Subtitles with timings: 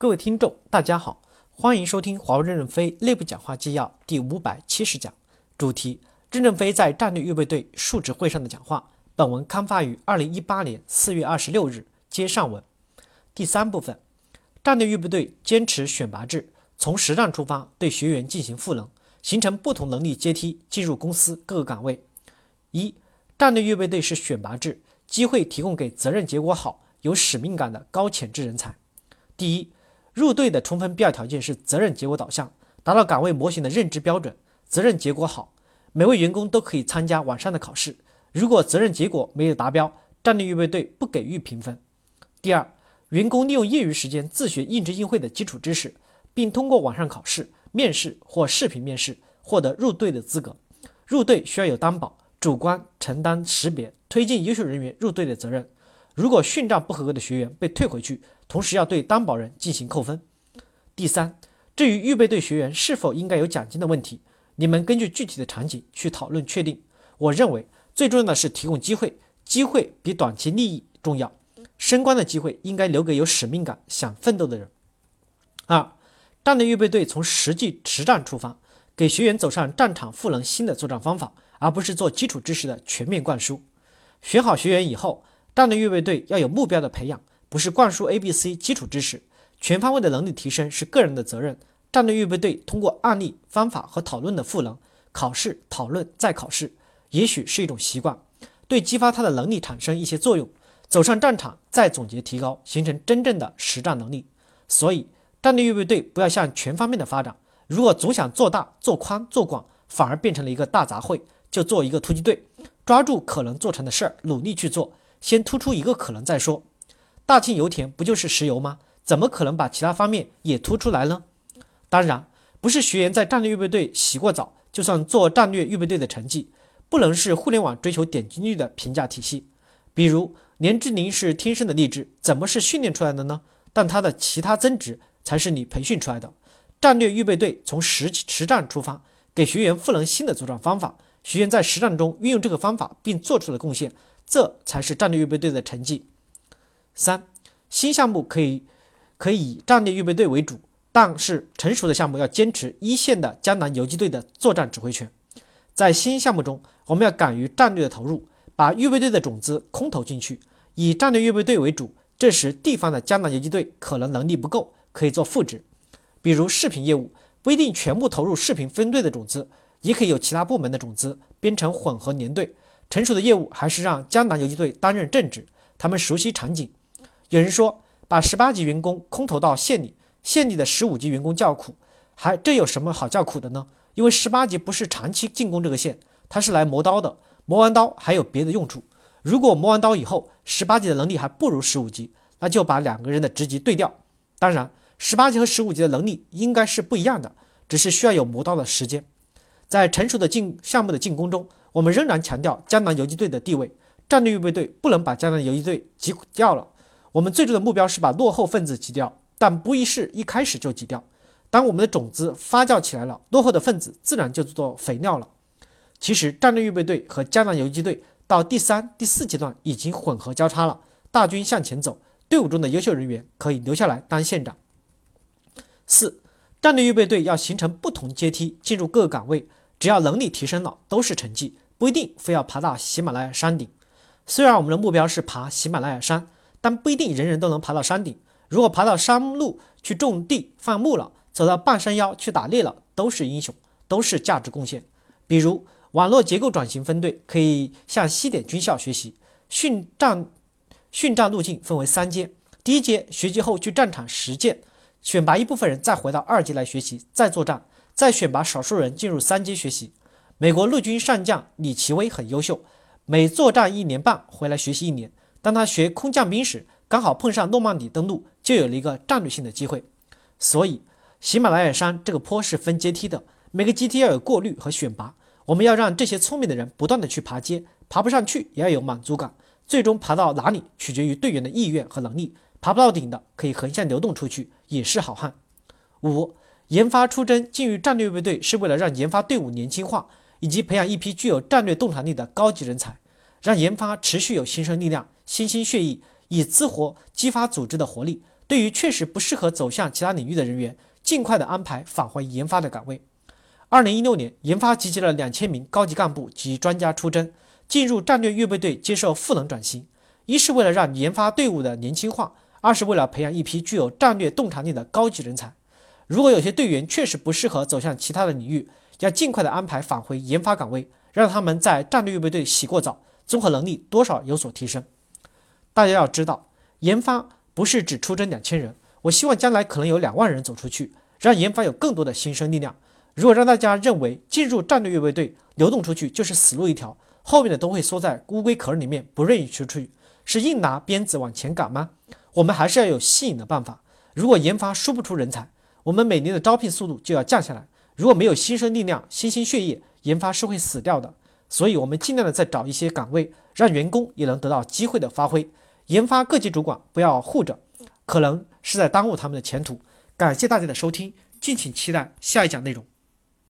[0.00, 1.20] 各位听众，大家好，
[1.50, 5.12] 欢迎收听华为任正非内部讲话纪要第五百七十讲，
[5.58, 5.98] 主题：
[6.30, 8.90] 任正非在战略预备队述职会上的讲话。
[9.16, 12.62] 本文刊发于二零一八年四月二十六日，接上文。
[13.34, 13.98] 第三部分，
[14.62, 18.88] 战略预备队坚持选拔制，从实战出发，对学员进行赋能，
[19.20, 22.04] 形成不同能力阶梯进入公司各个岗位。
[22.70, 22.94] 一、
[23.36, 28.76] 战略预备队是选拔制，机会提供给责任结果好、有使命感的高潜质人才。
[29.36, 29.72] 第一。
[30.18, 34.34] 入队的充分必要条件是责任结果导向，达到岗位模型的认知标准，
[34.66, 35.54] 责任结果好，
[35.92, 37.96] 每位员工都可以参加网上的考试。
[38.32, 41.80] 如果责任结果没有达标，战略预备队不给予评分。
[42.42, 42.68] 第二，
[43.10, 45.94] 员工利用业余时间自学应知应会的基础知识，
[46.34, 50.56] 并通过网上考试、面试或视频面试获得入队的资格。
[51.06, 55.68] 入队需要有担保，主观承担识别、推进优秀人员入队的责任。
[56.18, 58.20] 如果训战不合格的学员被退回去。
[58.48, 60.22] 同时要对担保人进行扣分。
[60.96, 61.38] 第三，
[61.76, 64.22] 至于预备队学员是否应该有奖金的问题，
[64.56, 66.82] 你们根据具体的场景去讨论确定。
[67.18, 71.30] 我认为最重要的是提供机会，机会比短期利益重要。
[71.76, 74.70] 升官的机会应该留给有使命感、想奋斗的人。
[75.66, 75.92] 二，
[76.42, 78.58] 战略预备队从实际实战出发，
[78.96, 83.62] 给学员走上战场赋能新的作战方法，而不是做基础知识的全面灌输。
[84.22, 85.22] 选好学员以后，
[85.58, 87.20] 战略预备队要有目标的培养。
[87.48, 89.20] 不是灌输 A、B、C 基础知识，
[89.60, 91.58] 全方位的能力提升是个人的责任。
[91.90, 94.78] 战略预备队通过案例、方法和讨论的赋能，
[95.10, 96.72] 考试、讨论再考试，
[97.10, 98.16] 也许是一种习惯，
[98.68, 100.48] 对激发他的能力产生一些作用。
[100.86, 104.26] 走上战场再总结提高，形成真正的实战能力。
[104.68, 105.08] 所以，
[105.42, 107.34] 战略预备队不要向全方面的发展。
[107.66, 112.44] 如果总想做大、做宽、做广，反而变成了一个大杂烩，就做一个突击队，
[112.86, 116.62] 抓住可能做成的事儿，努力去做，先突出一个可能再说。
[117.26, 118.78] 大庆油田不就是石油吗？
[119.04, 121.24] 怎么可能把其他方面也突出来呢？
[121.88, 122.28] 当然，
[122.60, 126.50] 不是学员在战略预备队洗过澡就算做战略预备队的成绩，
[126.88, 129.46] 不能是互联网追求点击率的评价体系。
[129.94, 133.40] 比如连志玲是天生的励志，怎么是训练出来的呢？
[133.72, 136.32] 但他的其他增值才是你培训出来的。
[136.80, 139.02] 战略预备队从实实战出发，
[139.34, 143.92] 给学员赋能新的作战方法，学员在实战中运用这个方法并做出了贡献，
[144.28, 146.04] 这才是战略预备队的成绩。
[146.94, 147.24] 三
[147.70, 148.64] 新项目可以
[149.16, 150.60] 可以以战略预备队为主，
[150.92, 155.10] 但是成熟的项目要坚持一线的江南游击队的作战指挥权。
[155.74, 160.40] 在新项目中，我们要敢于战略的投入，把预备队的种子空投进去，
[160.74, 161.94] 以战略预备队为主。
[162.18, 165.62] 这时，地方的江南游击队可能能力不够，可以做副职，
[166.20, 167.12] 比如视频业务
[167.42, 169.48] 不一定全部投入视频分队的种子，
[169.82, 172.54] 也可以有其他部门的种子编成混合连队。
[172.90, 176.70] 成熟的业务还是让江南游击队担任正职，他们熟悉场景。
[177.28, 181.74] 有人说，把十八级员工空投到县里，县里的十五级员工叫苦，
[182.14, 183.66] 还这有什么好叫苦的呢？
[183.94, 185.98] 因为十八级不是长期进攻这个县，
[186.28, 188.82] 他是来磨刀的，磨完刀还有别的用处。
[189.22, 193.92] 如果磨完刀以后，十八级的能力还不如十五级，那就把两个人的职级对调。
[194.38, 197.32] 当然，十八级和十五级的能力应该是不一样的，
[197.68, 199.04] 只是需要有磨刀的时间。
[199.66, 203.70] 在成熟的进项目的进攻中，我们仍然强调江南游击队的地位，
[204.08, 206.66] 战略预备队不能把江南游击队挤掉了。
[207.12, 211.04] 我们最终的目标是把落后分子挤掉，但不一是一开始就挤掉。
[211.50, 215.28] 当我们的种子发酵起来了，落后的分子自然就做肥料了。
[215.98, 220.80] 其实，战略预备队和江南游击队到第三、第四阶段已经混合交叉了。
[221.10, 224.56] 大军向前走，队伍中的优秀人员可以留下来当县长。
[225.86, 226.20] 四、
[226.60, 233.68] 战略预备队要形成不同阶梯进入各个岗位，只要能力提升了，都是成绩，不一定非要爬到喜马拉雅山顶。
[234.26, 236.28] 虽然我们的目标是爬喜马拉雅山。
[236.60, 238.18] 但不一定人人都能爬到山顶。
[238.48, 243.54] 如果爬到山路去种地放牧了，走到半山腰去打猎了，都是英雄，
[243.86, 244.84] 都是价值贡献。
[245.28, 249.14] 比如网络结构转型分队可以向西点军校学习
[249.48, 250.26] 训战，
[250.90, 252.32] 训战路径分为三阶：
[252.64, 254.60] 第一阶学习后去战场实践，
[255.00, 257.64] 选拔一部分人再回到二级来学习，再作战，
[257.98, 259.92] 再选拔少数人进入三阶学习。
[260.36, 262.62] 美国陆军上将李奇微很优秀，
[263.06, 265.10] 每作战一年半回来学习一年。
[265.42, 269.82] 当他学空降兵时，刚好碰上诺曼底登陆，就有了一个战略性的机会。
[270.38, 270.82] 所以，
[271.18, 275.16] 喜马拉雅山这个坡是分阶梯的，每个阶梯要有过滤和选拔。
[275.46, 279.34] 我们要让这些聪明的人不断的去爬阶，爬不上去也要有满足感。
[279.66, 282.36] 最终爬到哪里，取决于队员的意愿和能力。
[282.60, 285.34] 爬不到顶的，可以横向流动出去，也是好汉。
[286.02, 286.36] 五、
[286.68, 290.06] 研发出征进入战略预备队，是为了让研发队伍年轻化，
[290.40, 292.98] 以及培养一批具有战略洞察力的高级人才，
[293.42, 295.08] 让研发持续有新生力量。
[295.24, 303.00] 新鲜血液以激活激发组织的活力，对于确实不适合走向其他领域的人员，尽快的安排返回研发的岗位。
[303.70, 307.30] 二零一六年，研发集结了两千名高级干部及专家出征，
[307.66, 309.86] 进入战略预备队接受赋能转型。
[310.26, 315.54] 一是为了让研发队伍的年轻化，二是为了培养一批具有战略洞察力的高级人才。
[316.08, 318.68] 如果有些队员确实不适合走向其他的领域，
[319.00, 324.82] 要尽快的安排返回研发岗位，让他们在战略预备队洗过澡，综合能力多少有所提升。
[325.74, 326.48] 大家要知道，
[326.80, 332.74] 研发不是只出征两千人，我希望将来可能有两万人走出去，让研发有更多的新生力量。
[333.14, 339.90] 如果让大家认为进入战略预备队流动出去就是死路一条，后面的都会缩在乌龟壳里面，不愿意出去，
[340.24, 341.90] 是硬拿鞭子往前赶吗？
[342.34, 343.82] 我们还是要有吸引的办法。
[344.14, 345.50] 如果研发输不出人才，
[345.88, 347.66] 我们每年的招聘速度就要降下来。
[347.96, 351.14] 如果没有新生力量、新鲜血液，研发是会死掉的。
[351.48, 355.48] 所以，我们尽量的再找一些岗位，让员工也能得到机会的发挥。
[355.86, 357.58] 研发各级主管不要护着，
[358.04, 359.80] 可能是在耽误他们的前途。
[360.14, 362.84] 感谢大家的收听，敬请期待下一讲内容。